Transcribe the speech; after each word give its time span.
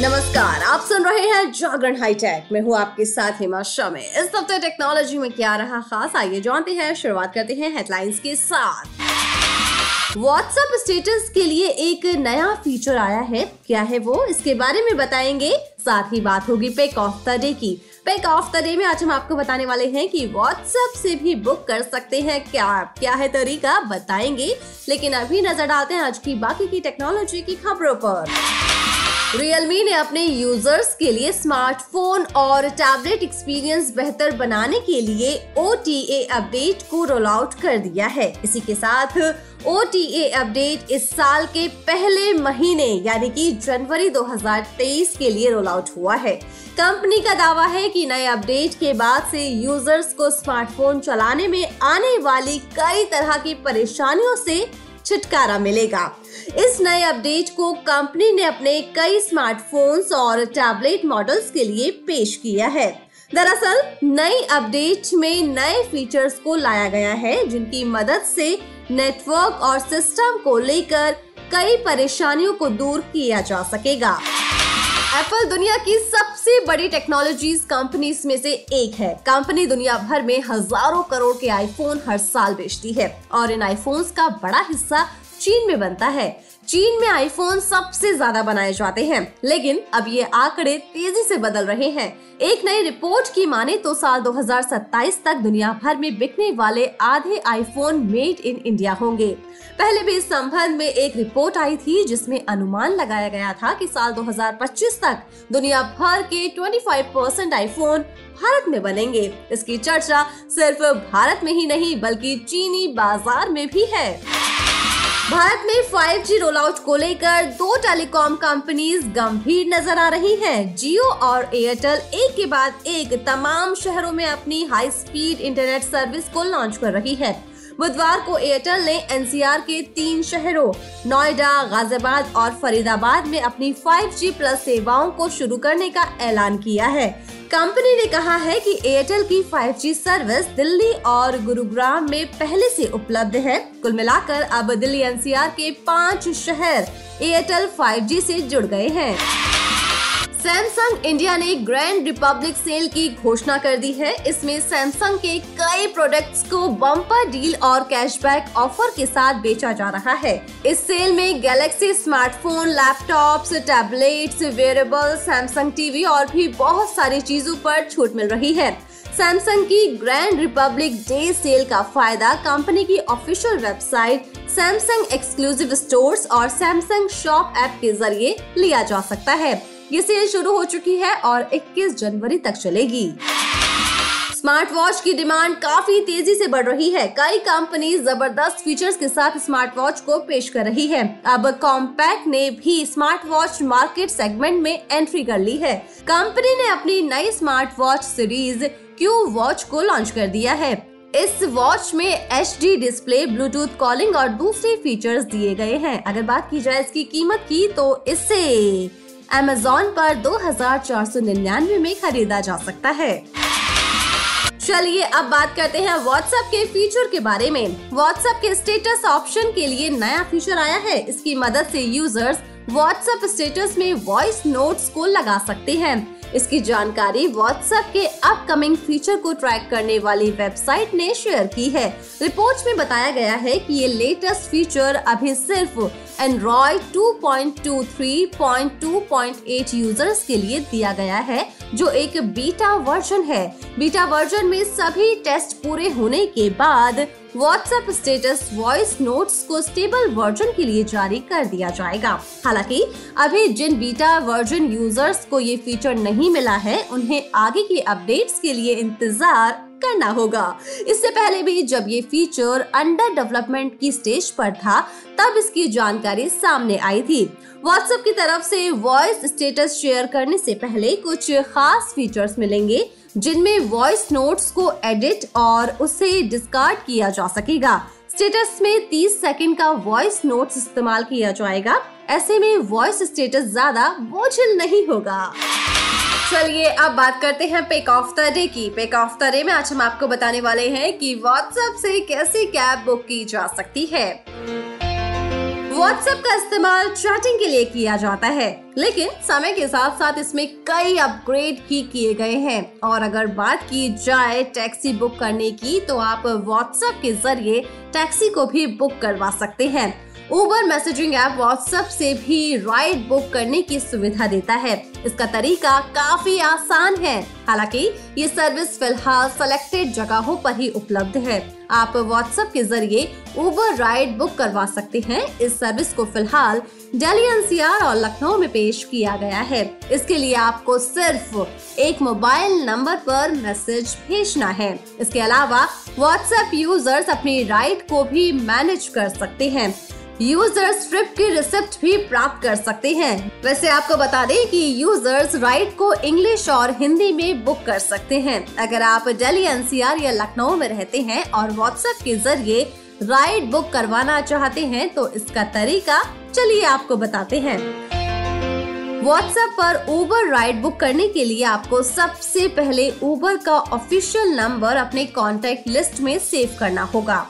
नमस्कार, 0.00 0.62
आप 0.62 0.80
सुन 0.80 1.04
रहे 1.04 1.28
हैं 1.28 1.52
जागरण 1.52 2.00
हाईटेक। 2.00 2.48
मैं 2.52 2.60
हूँ 2.60 2.78
आपके 2.78 3.04
साथ 3.04 3.32
हिमा 3.40 3.62
शमे 3.62 4.00
इस 4.00 4.30
हफ़्ते 4.36 4.58
टेक्नोलॉजी 4.58 5.18
में 5.18 5.32
क्या 5.32 5.56
रहा 5.56 5.80
खास, 5.80 6.16
आइए 6.16 6.40
जानते 6.40 6.70
हैं, 6.70 6.94
शुरुआत 6.94 7.34
करते 7.34 7.54
हैं 7.54 7.76
हेडलाइंस 7.76 8.20
के 8.20 8.36
साथ। 8.36 8.84
व्हाट्सएप 10.16 10.80
स्टेटस 10.80 11.30
के 11.34 11.44
लिए 11.44 11.68
एक 11.68 12.06
नया 12.06 12.54
फीचर 12.54 12.96
आया 12.96 13.20
है। 13.20 13.52
क्या 13.66 13.82
है 13.82 13.98
वो? 13.98 14.24
इसके 14.24 14.54
बारे 14.54 14.82
में 14.82 14.96
बताएँगे। 14.96 15.56
साथ 15.56 16.12
ही 16.12 16.20
बात 16.20 16.48
होगी 16.48 16.68
पेक 16.68 16.98
ऑफ़ 16.98 17.30
द 17.30 17.40
डे 17.40 17.52
की। 17.52 17.89
पेक 18.04 18.26
ऑफ़ 18.26 18.52
द 18.52 18.64
डे 18.64 18.76
में 18.76 18.84
आज 18.84 19.02
हम 19.02 19.10
आपको 19.10 19.36
बताने 19.36 19.66
वाले 19.66 19.86
हैं 19.86 20.08
कि 20.08 20.26
व्हाट्सएप 20.26 20.92
से 20.98 21.14
भी 21.16 21.34
बुक 21.34 21.66
कर 21.68 21.82
सकते 21.82 22.20
हैं। 22.20 22.44
क्या 22.50 22.94
क्या 22.98 23.14
है 23.14 23.28
तरीका? 23.28 23.80
बताएँगे। 23.80 24.60
लेकिन 24.88 25.12
अभी 25.12 25.42
नज़र 25.42 25.66
डालते 25.66 25.94
हैं 25.94 26.02
आज 26.02 26.18
की 26.18 26.34
बाकी 26.34 26.66
की 26.66 26.80
टेक्नोलॉजी 26.80 27.42
की 27.42 27.54
खबरों 27.54 27.94
पर। 27.94 28.24
रियलमी 29.34 29.82
ने 29.84 29.92
अपने 29.94 30.24
यूज़र्स 30.24 30.94
के 30.94 31.10
लिए 31.12 31.32
स्मार्टफ़ोन 31.32 32.24
और 32.36 32.68
टैबलेट 32.70 33.22
एक्सपीरियंस 33.22 33.92
बेहतर 33.96 34.34
बनाने 34.36 34.80
के 34.80 35.00
लिए 35.00 35.34
ओटीए 35.58 36.22
अपडेट 36.24 36.82
को 36.90 37.04
रोल 37.04 37.26
आउट 37.26 37.54
कर 37.54 37.78
दिया 37.78 38.06
है। 38.06 38.26
इसी 38.44 38.60
के 38.60 38.74
साथ 38.74 39.18
ओटीए 39.66 40.28
अपडेट 40.30 40.90
इस 40.90 41.08
साल 41.10 41.46
के 41.46 41.66
पहले 41.86 42.32
महीने, 42.34 42.86
यानी 43.06 43.30
कि 43.30 43.50
जनवरी 43.52 44.10
2023 44.10 45.16
के 45.16 45.30
लिए 45.30 45.50
रोल 45.50 45.68
आउट 45.68 45.96
हुआ 45.96 46.14
है। 46.16 46.34
कंपनी 46.76 47.20
का 47.20 47.34
दावा 47.36 47.66
है 47.68 47.88
कि 47.88 48.06
नए 48.06 48.26
अपडेट 48.26 48.74
के 48.74 48.92
बाद 48.94 49.30
से 49.32 49.48
यूज़र्स 49.48 50.12
को 50.14 50.30
स्मार्टफ़ोन 50.32 51.00
चलाने 51.00 51.48
में 51.48 51.64
आने 51.84 52.16
वाली 52.18 52.58
कई 52.76 53.04
तरह 53.06 53.36
की 53.36 53.54
परेशानियों 53.64 54.36
से 54.36 54.64
छुटकारा 55.10 55.58
मिलेगा। 55.58 56.16
इस 56.58 56.78
नए 56.80 57.02
अपडेट 57.02 57.56
को 57.56 57.72
कंपनी 57.72 58.32
ने 58.32 58.42
अपने 58.42 58.80
कई 58.80 59.20
स्मार्टफोन्स 59.20 60.12
और 60.12 60.44
टैबलेट 60.44 61.04
मॉडल्स 61.04 61.50
के 61.50 61.64
लिए 61.64 61.90
पेश 61.90 62.36
किया 62.36 62.66
है। 62.66 63.10
दरअसल, 63.34 63.82
नई 64.04 64.42
अपडेट 64.42 65.02
में 65.14 65.42
नए 65.42 65.82
फीचर्स 65.82 66.34
को 66.34 66.54
लाया 66.54 66.88
गया 66.88 67.12
है, 67.12 67.46
जिनकी 67.46 67.84
मदद 67.84 68.20
से 68.20 68.58
नेटवर्क 68.90 69.60
और 69.62 69.78
सिस्टम 69.78 70.38
को 70.44 70.58
लेकर 70.58 71.12
कई 71.52 71.76
परेशानियों 71.76 72.52
को 72.52 72.68
दूर 72.68 73.00
किया 73.00 73.40
जा 73.40 73.62
सकेगा। 73.62 74.20
एप्पल 75.18 75.44
दुनिया 75.44 75.76
की 75.76 75.98
सबसे 76.40 76.60
बड़ी 76.66 76.88
टेक्नोलॉजीज़ 76.88 77.64
कंपनीज़ 77.66 78.26
में 78.28 78.36
से 78.36 78.52
एक 78.74 78.94
है। 78.94 79.12
कंपनी 79.26 79.64
दुनिया 79.66 79.96
भर 80.00 80.22
में 80.22 80.42
हज़ारों 80.42 81.02
करोड़ 81.02 81.36
के 81.36 81.48
आईफोन 81.48 82.00
हर 82.06 82.18
साल 82.18 82.54
बेचती 82.54 82.92
है। 82.92 83.08
और 83.32 83.50
इन 83.50 83.62
आईफोन्स 83.62 84.10
का 84.10 84.28
बड़ा 84.42 84.60
हिस्सा 84.68 85.02
चीन 85.40 85.66
में 85.68 85.78
बनता 85.80 86.06
है। 86.06 86.30
चीन 86.68 87.00
में 87.00 87.08
आईफोन 87.08 87.60
सबसे 87.60 88.12
ज़्यादा 88.14 88.42
बनाए 88.42 88.72
जाते 88.72 89.04
हैं। 89.04 89.20
लेकिन 89.44 89.80
अब 89.94 90.08
ये 90.08 90.22
आंकड़े 90.24 90.76
तेज़ी 90.94 91.22
से 91.22 91.36
बदल 91.36 91.66
रहे 91.66 91.88
हैं। 91.90 92.08
एक 92.40 92.64
नई 92.64 92.82
रिपोर्ट 92.82 93.32
की 93.34 93.46
माने 93.46 93.76
तो 93.76 93.94
साल 93.94 94.20
2027 94.20 95.22
तक 95.24 95.36
दुनिया 95.36 95.72
भर 95.82 95.96
में 95.96 96.18
बिकने 96.18 96.50
वाले 96.50 96.86
आधे 97.00 97.38
आईफोन 97.46 98.02
मेड 98.02 98.40
इन 98.40 98.62
इंडिया 98.66 98.92
होंगे। 98.92 99.28
पहले 99.78 100.02
भी 100.02 100.12
इस 100.12 100.28
संबंध 100.28 100.76
में 100.76 100.86
एक 100.86 101.16
रिपोर्ट 101.16 101.56
आई 101.58 101.76
थी, 101.76 102.04
जिसमें 102.04 102.44
अनुमान 102.46 102.92
लगाया 102.92 103.28
गया 103.28 103.52
था 103.52 103.72
कि 103.74 103.86
साल 103.86 104.12
2025 104.12 105.00
तक 105.02 105.22
दुनिया 105.52 105.82
भर 105.98 106.22
के 106.22 106.48
25 106.48 107.02
परसेंट 107.14 107.54
आईफोन 107.54 107.98
भारत 108.42 108.68
में 108.68 108.82
बनेंगे। 108.82 109.32
इसकी 109.52 109.76
चर्चा 109.78 110.22
सिर्फ़ 110.50 110.82
भारत 111.12 111.40
में 111.44 111.52
ही 111.52 111.66
नहीं, 111.66 112.00
बल्कि 112.00 112.36
चीनी 112.48 112.86
बाज़ार 112.88 113.48
में 113.48 113.66
भी 113.66 113.84
है। 113.84 114.20
भारत 115.30 115.62
में 115.66 115.90
5G 115.90 116.38
रोल 116.40 116.56
आउट 116.56 116.78
को 116.84 116.94
लेकर 116.96 117.44
दो 117.58 117.76
टेलीकॉम 117.82 118.34
कंपनीज़ 118.36 119.06
गंभीर 119.08 119.66
नज़र 119.68 119.98
आ 119.98 120.08
रही 120.08 120.34
हैं। 120.36 120.74
जियो 120.76 121.02
और 121.02 121.50
एयरटेल 121.54 122.00
एक 122.14 122.34
के 122.36 122.46
बाद 122.46 122.86
एक 122.86 123.12
तमाम 123.26 123.74
शहरों 123.74 124.10
में 124.12 124.24
अपनी 124.26 124.62
हाई 124.64 124.90
स्पीड 124.90 125.40
इंटरनेट 125.40 125.82
सर्विस 125.82 126.28
को 126.28 126.42
लॉन्च 126.44 126.76
कर 126.76 126.92
रही 126.92 127.14
है 127.14 127.32
बुधवार 127.80 128.20
को 128.20 128.36
एयरटेल 128.38 128.80
ने 128.80 128.96
एनसीआर 129.10 129.60
के 129.60 129.80
तीन 129.82 130.22
शहरों, 130.22 130.72
नोएडा, 131.06 131.52
गाजियाबाद 131.64 132.32
और 132.36 132.50
फरीदाबाद 132.62 133.26
में 133.26 133.40
अपनी 133.40 133.72
5G 133.86 134.30
प्लस 134.30 134.58
सेवाओं 134.58 135.10
को 135.10 135.28
शुरू 135.28 135.56
करने 135.56 135.88
का 135.90 136.02
ऐलान 136.20 136.58
किया 136.58 136.86
है। 136.86 137.08
कंपनी 137.52 137.94
ने 137.96 138.04
कहा 138.04 138.36
है 138.36 138.58
कि 138.60 138.78
एयरटेल 138.86 139.22
की 139.22 139.42
5G 139.42 139.94
सर्विस 139.94 140.46
दिल्ली 140.46 140.92
और 141.06 141.42
गुरुग्राम 141.42 142.10
में 142.10 142.26
पहले 142.26 142.68
से 142.68 142.86
उपलब्ध 142.86 143.36
है। 143.36 143.58
कुल 143.82 143.92
मिलाकर 143.92 144.42
अब 144.42 144.74
दिल्ली 144.74 145.00
एनसीआर 145.00 145.48
के 145.48 145.70
पाँच 145.70 146.28
शहर 146.28 146.88
एयरटेल 147.22 147.68
5G 147.80 148.20
से 148.20 148.40
जुड़ 148.40 148.66
गए 148.66 148.88
हैं। 148.88 149.16
सैमसंग 150.40 151.04
इंडिया 151.06 151.36
ने 151.36 151.54
ग्रैंड 151.54 152.06
रिपब्लिक 152.06 152.56
सेल 152.56 152.86
की 152.88 153.08
घोषणा 153.14 153.56
कर 153.58 153.76
दी 153.76 153.90
है। 153.92 154.12
इसमें 154.28 154.60
सैमसंग 154.60 155.18
के 155.18 155.38
कई 155.56 155.86
प्रोडक्ट्स 155.86 156.42
को 156.50 156.68
बम्पर 156.76 157.28
डील 157.30 157.54
और 157.62 157.82
कैशबैक 157.88 158.56
ऑफ़र 158.58 158.90
के 158.96 159.06
साथ 159.06 159.40
बेचा 159.42 159.72
जा 159.72 159.88
रहा 159.90 160.12
है। 160.18 160.34
इस 160.66 160.86
सेल 160.86 161.12
में 161.12 161.40
Galaxy 161.42 161.92
smartphone 161.94 162.68
laptops 162.68 163.52
tablets 163.66 164.42
wearable 164.54 165.14
Samsung 165.16 165.72
TV 165.72 166.04
और 166.04 166.30
भी 166.30 166.46
बहुत 166.54 166.94
सारी 166.94 167.20
चीज़ों 167.22 167.56
पर 167.56 167.88
छूट 167.90 168.14
मिल 168.16 168.28
रही 168.28 168.52
है। 168.52 168.70
सैमसंग 169.16 169.64
की 169.64 169.86
ग्रैंड 169.96 170.40
रिपब्लिक 170.40 170.94
डे 171.02 171.32
सेल 171.32 171.64
का 171.64 171.82
फ़ायदा 171.94 172.32
कंपनी 172.44 172.84
की 172.84 172.98
official 173.08 173.58
website 173.58 174.32
Samsung 174.50 175.12
exclusive 175.12 175.74
stores 175.74 176.26
और 176.28 176.48
सैमसंग 176.48 177.08
शॉप 177.14 177.52
ऐप 177.58 177.78
के 177.80 177.92
ज़रिए 177.94 178.36
लिया 178.56 178.82
जा 178.82 179.00
सकता 179.00 179.32
है। 179.34 179.52
ये 179.92 180.00
सेल 180.02 180.26
शुरू 180.28 180.52
हो 180.52 180.64
चुकी 180.64 180.94
है 180.96 181.14
और 181.16 181.48
21 181.52 181.94
जनवरी 181.94 182.36
तक 182.38 182.52
चलेगी। 182.52 183.12
स्मार्ट 184.36 184.72
वॉच 184.72 185.00
की 185.00 185.12
डिमांड 185.12 185.56
काफ़ी 185.56 186.00
तेज़ी 186.00 186.34
से 186.34 186.46
बढ़ 186.46 186.66
रही 186.66 186.90
है। 186.90 187.06
कई 187.08 187.38
कंपनी 187.38 187.92
ज़बरदस्त 187.98 188.62
फीचर्स 188.64 188.96
के 188.96 189.08
साथ 189.08 189.38
स्मार्ट 189.38 189.76
वॉच 189.78 190.00
को 190.00 190.18
पेश 190.18 190.48
कर 190.48 190.64
रही 190.64 190.86
है। 190.86 191.02
अब 191.26 191.50
कॉम्पैक्ट 191.60 192.26
ने 192.26 192.50
भी 192.50 192.84
स्मार्ट 192.86 193.26
वॉच 193.26 193.60
मार्केट 193.62 194.10
सेगमेंट 194.10 194.62
में 194.62 194.86
एंट्री 194.92 195.24
कर 195.24 195.38
ली 195.38 195.56
है। 195.56 195.74
कंपनी 196.08 196.54
ने 196.54 196.68
अपनी 196.68 197.00
नई 197.02 197.30
smart 197.30 197.78
watch 197.78 198.02
series 198.02 198.64
Q 198.98 199.24
watch 199.26 199.62
को 199.62 199.82
लॉन्च 199.82 200.10
कर 200.10 200.26
दिया 200.28 200.52
है। 200.52 200.72
इस 201.16 201.42
वॉच 201.44 201.90
में 201.94 202.06
H 202.06 202.56
D 202.60 202.76
display, 202.76 203.24
Bluetooth 203.26 203.76
calling 203.78 204.16
और 204.16 204.28
दूसरे 204.28 204.76
फीचर्स 204.76 205.24
दिए 205.24 205.54
गए 205.54 205.76
हैं। 205.76 206.02
अगर 206.04 206.22
बात 206.22 206.48
की 206.50 206.60
जाए 206.60 206.80
इसकी 206.80 207.04
कीमत 207.04 207.44
की 207.48 207.66
तो 207.68 208.04
इससे 208.08 208.90
अमेजोन 209.30 209.90
पर 209.96 210.14
दो 210.14 210.30
हज़ार 210.38 210.78
चार 210.78 211.04
सौ 211.06 211.20
निन्यानवे 211.20 211.76
में 211.78 211.94
खरीदा 212.00 212.40
जा 212.40 212.56
सकता 212.56 212.90
है। 212.90 213.12
चलिए, 214.58 215.02
अब 215.02 215.24
बात 215.24 215.54
करते 215.56 215.78
हैं 215.78 215.96
व्हाट्सएप 215.96 216.46
के 216.46 216.64
फीचर 216.64 217.08
के 217.12 217.20
बारे 217.20 217.50
में। 217.50 217.90
व्हाट्सएप 217.92 218.40
के 218.42 218.54
स्टेटस 218.54 219.04
ऑप्शन 219.08 219.52
के 219.54 219.66
लिए 219.66 219.90
नया 219.90 220.22
फीचर 220.22 220.58
आया 220.58 220.76
है। 220.78 220.98
इसकी 221.02 221.34
मदद 221.34 221.68
से 221.72 221.80
यूज़र्स 221.80 222.38
व्हाट्सएप 222.70 223.24
स्टेटस 223.30 223.74
में 223.78 223.92
वॉइस 224.04 224.42
नोट्स 224.46 224.88
को 224.88 225.06
लगा 225.06 225.38
सकते 225.46 225.72
हैं। 225.74 226.19
इसकी 226.34 226.60
जानकारी 226.60 227.26
व्हाट्सएप 227.26 227.84
के 227.92 228.06
अपकमिंग 228.06 228.76
फीचर 228.76 229.16
को 229.16 229.32
ट्रैक 229.32 229.68
करने 229.70 229.98
वाली 229.98 230.30
वेबसाइट 230.30 230.94
ने 230.94 231.14
शेयर 231.14 231.46
की 231.46 231.70
है। 231.70 232.00
रिपोर्ट 232.22 232.56
में 232.66 232.76
बताया 232.76 233.10
गया 233.10 233.36
है 233.36 233.58
कि 233.58 233.74
ये 233.74 233.88
लेटेस्ट 233.88 234.50
फीचर 234.50 234.96
अभी 234.96 235.34
सिर्फ़ 235.34 235.80
एंड्रॉइड 236.22 236.80
2.23.2.8 236.92 239.74
यूज़र्स 239.74 240.26
के 240.26 240.36
लिए 240.36 240.60
दिया 240.60 240.92
गया 240.92 241.18
है, 241.18 241.52
जो 241.74 241.88
एक 241.88 242.34
बीटा 242.34 242.76
वर्जन 242.76 243.22
है। 243.22 243.56
बीटा 243.78 244.06
वर्जन 244.06 244.46
में 244.46 244.66
सभी 244.66 245.14
टेस्ट 245.24 245.56
पूरे 245.56 245.90
होने 245.90 246.28
के 246.28 246.50
बाद 246.50 247.06
व्हाट्सएप 247.36 247.90
स्टेटस 247.90 248.48
वॉइस 248.52 248.96
नोट्स 249.00 249.42
को 249.44 249.60
स्टेबल 249.60 250.08
वर्जन 250.10 250.52
के 250.56 250.64
लिए 250.64 250.84
जारी 250.84 251.18
कर 251.18 251.44
दिया 251.44 251.70
जाएगा। 251.70 252.18
हालाँकि, 252.44 252.82
अभी 253.16 253.46
जिन 253.48 253.78
बीटा 253.78 254.18
वर्जन 254.18 254.64
यूज़र्स 254.64 255.24
को 255.24 255.40
ये 255.40 255.56
फीचर 255.56 255.94
नहीं 255.94 256.30
मिला 256.30 256.56
है, 256.56 256.82
उन्हें 256.92 257.30
आगे 257.34 257.62
की 257.62 257.78
अपडेट्स 257.78 258.40
के 258.40 258.52
लिए 258.52 258.74
इंतज़ार 258.74 259.52
करना 259.84 260.06
होगा। 260.06 260.58
इससे 260.88 261.10
पहले 261.10 261.42
भी 261.42 261.62
जब 261.62 261.84
ये 261.88 262.00
फीचर 262.00 262.60
अंडर 262.74 263.14
डेवलपमेंट 263.14 263.78
की 263.80 263.92
स्टेज 263.92 264.30
पर 264.30 264.52
था, 264.52 264.80
तब 265.18 265.36
इसकी 265.38 265.66
जानकारी 265.68 266.28
सामने 266.28 266.76
आई 266.76 267.02
थी। 267.02 267.24
व्हाट्सएप 267.64 268.04
की 268.04 268.12
तरफ़ 268.12 268.42
से 268.42 268.70
वॉइस 268.70 269.24
स्टेटस 269.26 269.74
शेयर 269.74 270.06
करने 270.06 270.38
से 270.38 270.54
पहले 270.54 270.96
कुछ 270.96 271.30
खास 271.32 271.92
फीचर्स 271.94 272.38
मिलेंगे। 272.38 272.88
जिनमें 273.16 273.58
वॉइस 273.60 274.06
नोट्स 274.12 274.50
को 274.50 274.72
एडिट 274.84 275.24
और 275.36 275.70
उसे 275.80 276.20
डिस्कार्ड 276.22 276.78
किया 276.78 277.08
जा 277.10 277.26
सकेगा। 277.26 277.76
स्टेटस 278.10 278.58
में 278.62 278.88
30 278.90 279.20
सेकंड 279.20 279.56
का 279.58 279.70
वॉइस 279.70 280.20
नोट्स 280.24 280.56
इस्तेमाल 280.56 281.04
किया 281.04 281.32
जाएगा। 281.32 281.80
ऐसे 282.08 282.38
में 282.38 282.56
वॉइस 282.58 283.02
स्टेटस 283.02 283.44
ज़्यादा 283.44 283.88
बोझिल 284.00 284.56
नहीं 284.58 284.86
होगा। 284.86 285.32
चलिए, 286.32 286.64
अब 286.64 286.92
बात 286.92 287.20
करते 287.22 287.46
हैं 287.46 287.62
पिक 287.68 287.88
ऑफ़ 287.88 288.14
द 288.14 288.32
डे 288.34 288.46
की। 288.46 288.68
पिक 288.70 288.94
ऑफ़ 288.94 289.18
द 289.20 289.30
डे 289.32 289.42
में 289.42 289.52
आज 289.52 289.72
हम 289.72 289.80
आपको 289.80 290.06
बताने 290.06 290.40
वाले 290.40 290.68
हैं 290.68 290.98
कि 290.98 291.14
व्हाट्सएप 291.14 291.76
से 291.82 292.00
कैसे 292.00 292.44
कैब 292.46 292.84
बुक 292.86 293.02
की 293.02 293.24
जा 293.24 293.46
सकती 293.46 293.86
है। 293.86 294.08
व्हाट्सएप 295.80 296.18
का 296.24 296.34
इस्तेमाल 296.36 296.88
चैटिंग 296.88 297.38
के 297.38 297.46
लिए 297.46 297.64
किया 297.64 297.96
जाता 297.96 298.26
है, 298.28 298.48
लेकिन 298.78 299.08
समय 299.26 299.52
के 299.52 299.68
साथ 299.68 299.98
साथ 299.98 300.18
इसमें 300.18 300.46
कई 300.66 300.96
अपग्रेड 300.98 301.60
भी 301.68 301.80
किए 301.82 302.12
गए 302.14 302.34
हैं। 302.38 302.80
और 302.80 303.02
अगर 303.02 303.26
बात 303.36 303.62
की 303.70 303.88
जाए 304.04 304.42
टैक्सी 304.54 304.92
बुक 304.92 305.18
करने 305.18 305.50
की 305.52 305.78
तो 305.80 305.96
आप 305.98 306.26
व्हाट्सएप 306.26 306.98
के 307.02 307.12
ज़रिए 307.14 307.60
टैक्सी 307.92 308.28
को 308.30 308.46
भी 308.46 308.66
बुक 308.76 308.98
करवा 309.02 309.30
सकते 309.30 309.68
हैं। 309.68 309.88
उबर 310.32 310.64
मैसेजिंग 310.64 311.14
ऐप 311.14 311.32
व्हाट्सएप 311.36 311.84
से 311.84 312.14
भी 312.14 312.56
राइड 312.56 313.08
बुक 313.08 313.30
करने 313.32 313.62
की 313.62 313.80
सुविधा 313.80 314.26
देता 314.26 314.54
है। 314.54 314.86
इसका 315.06 315.26
तरीका 315.26 315.80
काफ़ी 315.80 316.38
आसान 316.38 316.96
है। 316.96 317.26
हालाँकि, 317.48 317.90
ये 318.18 318.28
सर्विस 318.28 318.78
फ़िलहाल 318.78 319.28
सेलेक्टेड 319.28 319.92
जगहों 319.92 320.36
पर 320.36 320.56
ही 320.56 320.68
उपलब्ध 320.68 321.16
है। 321.16 321.54
आप 321.70 321.96
व्हाट्सएप 321.96 322.50
के 322.54 322.62
ज़रिए 322.62 323.12
उबर 323.38 323.74
राइड 323.74 324.18
बुक 324.18 324.34
करवा 324.34 324.66
सकते 324.66 325.00
हैं। 325.00 325.38
इस 325.38 325.58
सर्विस 325.60 325.92
को 325.92 326.04
फ़िलहाल 326.04 326.62
दिल्ली 326.96 327.26
एनसीआर 327.26 327.80
और 327.80 327.96
लखनऊ 327.96 328.38
में 328.38 328.48
पेश 328.48 328.84
किया 328.90 329.16
गया 329.16 329.40
है। 329.40 329.80
इसके 329.92 330.16
लिए 330.16 330.34
आपको 330.34 330.78
सिर्फ़ 330.78 331.38
एक 331.78 332.02
मोबाइल 332.02 332.64
नंबर 332.64 332.96
पर 332.96 333.30
मैसेज 333.32 333.96
भेजना 334.08 334.48
है। 334.48 334.80
इसके 335.00 335.20
अलावा 335.20 335.68
व्हाट्सएप 335.98 336.50
यूज़र्स 336.54 337.10
अपनी 337.10 337.42
राइड 337.44 337.82
को 337.82 338.04
भी 338.04 338.32
मैनेज 338.32 338.88
कर 338.88 339.08
सकते 339.08 339.48
हैं। 339.48 339.99
यूज़र्स 340.22 340.88
ट्रिप 340.90 341.12
की 341.16 341.28
रिसिप्ट 341.28 341.80
भी 341.80 341.96
प्राप्त 342.08 342.42
कर 342.42 342.54
सकते 342.56 342.92
हैं। 342.94 343.42
वैसे 343.44 343.68
आपको 343.68 343.96
बता 343.96 344.24
दें 344.26 344.50
कि 344.50 344.58
यूज़र्स 344.82 345.34
राइड 345.34 345.74
को 345.76 345.92
इंग्लिश 345.94 346.48
और 346.48 346.70
हिंदी 346.80 347.12
में 347.12 347.44
बुक 347.44 347.62
कर 347.66 347.78
सकते 347.78 348.18
हैं। 348.20 348.44
अगर 348.56 348.82
आप 348.82 349.08
दिल्ली 349.08 349.44
एनसीआर 349.44 349.98
या 349.98 350.10
लखनऊ 350.12 350.56
में 350.56 350.68
रहते 350.68 351.00
हैं 351.02 351.24
और 351.30 351.50
व्हाट्सएप 351.50 352.04
के 352.04 352.16
ज़रिए 352.18 352.62
राइड 353.02 353.50
बुक 353.50 353.72
करवाना 353.72 354.20
चाहते 354.20 354.66
हैं 354.66 354.88
तो 354.94 355.08
इसका 355.10 355.44
तरीका 355.54 356.02
चलिए 356.34 356.64
आपको 356.66 356.96
बताते 356.96 357.40
हैं। 357.40 357.58
व्हाट्सएप 359.02 359.56
पर 359.58 359.84
उबर 359.90 360.28
राइड 360.28 360.62
बुक 360.62 360.80
करने 360.80 361.08
के 361.08 361.24
लिए 361.24 361.44
आपको 361.46 361.82
सबसे 361.86 362.48
पहले 362.56 362.92
ऊबर 363.02 363.36
का 363.36 363.58
ऑफिशियल 363.58 364.36
नंबर 364.36 364.76
अपने 364.76 365.04
कॉन्टेक्ट 365.12 365.68
लिस्ट 365.68 366.00
में 366.00 366.18
सेव 366.20 366.56
करना 366.60 366.82
होगा। 366.84 367.26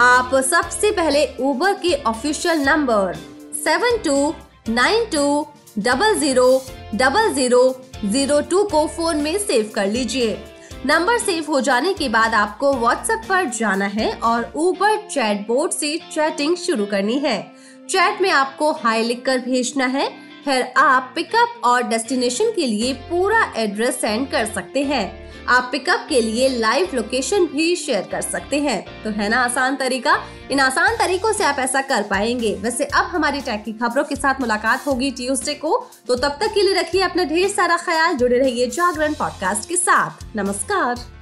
आप 0.00 0.34
सबसे 0.44 0.90
पहले 0.92 1.24
उबर 1.40 1.72
के 1.74 1.92
official 2.06 2.60
number 2.62 3.14
seven 3.54 3.96
two 4.04 4.34
nine 4.68 5.04
two 5.04 5.46
double 5.78 6.14
zero 6.18 6.46
double 6.94 7.32
zero 7.34 7.62
zero 8.04 8.40
two 8.50 8.62
को 8.64 8.86
फ़ोन 8.86 9.16
में 9.22 9.38
सेव 9.38 9.70
कर 9.74 9.86
लीजिए। 9.86 10.38
नंबर 10.86 11.18
सेव 11.18 11.44
हो 11.48 11.60
जाने 11.60 11.92
के 11.94 12.08
बाद 12.08 12.34
आपको 12.34 12.72
व्हाट्सएप 12.74 13.22
पर 13.28 13.48
जाना 13.48 13.86
है 13.86 14.10
और 14.22 14.52
ऊबर 14.56 14.96
चैट 15.08 15.46
बोर्ड 15.46 15.72
से 15.72 15.96
चैटिंग 16.12 16.56
शुरू 16.56 16.86
करनी 16.86 17.18
है। 17.18 17.40
चैट 17.90 18.22
में 18.22 18.30
आपको 18.30 18.72
हाई 18.74 19.02
लिखकर 19.02 19.38
भेजना 19.38 19.86
है। 19.86 20.08
फिर 20.48 20.72
आप 20.76 21.12
पिकअप 21.14 21.60
और 21.64 21.82
डेस्टिनेशन 21.82 22.50
के 22.50 22.66
लिए 22.66 22.92
पूरा 22.92 23.52
एड्रेस 23.56 24.00
सेंड 24.00 24.30
कर 24.30 24.46
सकते 24.46 24.82
हैं। 24.82 25.32
आप 25.46 25.68
पिकअप 25.72 26.06
के 26.08 26.20
लिए 26.20 26.48
लाइव 26.48 26.88
लोकेशन 26.94 27.46
भी 27.46 27.76
शेयर 27.76 28.08
कर 28.10 28.20
सकते 28.20 28.60
हैं। 28.60 29.02
तो 29.02 29.10
है 29.10 29.28
ना 29.28 29.36
आसान 29.36 29.76
तरीका? 29.76 30.18
इन 30.50 30.60
आसान 30.60 30.96
तरीकों 30.96 31.32
से 31.32 31.44
आप 31.44 31.58
ऐसा 31.58 31.80
कर 31.80 32.02
पाएँगे। 32.02 32.54
वैसे 32.54 32.84
अब 32.84 33.04
हमारी 33.04 33.40
टैग 33.40 33.64
की 33.64 33.72
खबरों 33.72 34.04
के 34.04 34.16
साथ 34.16 34.40
मुलाकात 34.40 34.86
होगी 34.86 35.10
ट्यूसडे 35.10 35.54
को। 35.54 35.86
तो 36.06 36.14
तब 36.14 36.38
तक 36.40 36.54
के 36.54 36.62
लिए 36.62 36.74
रखिए 36.74 37.02
अपना 37.02 37.24
ढेर 37.24 37.48
सारा 37.48 37.76
ख्याल, 37.76 38.14
जुड़े 38.14 38.38
रहिए 38.38 38.66
जागरण 38.66 39.14
पॉडकास्ट 39.14 39.68
के 39.68 39.76
साथ। 39.76 40.36
नमस्कार। 40.36 41.17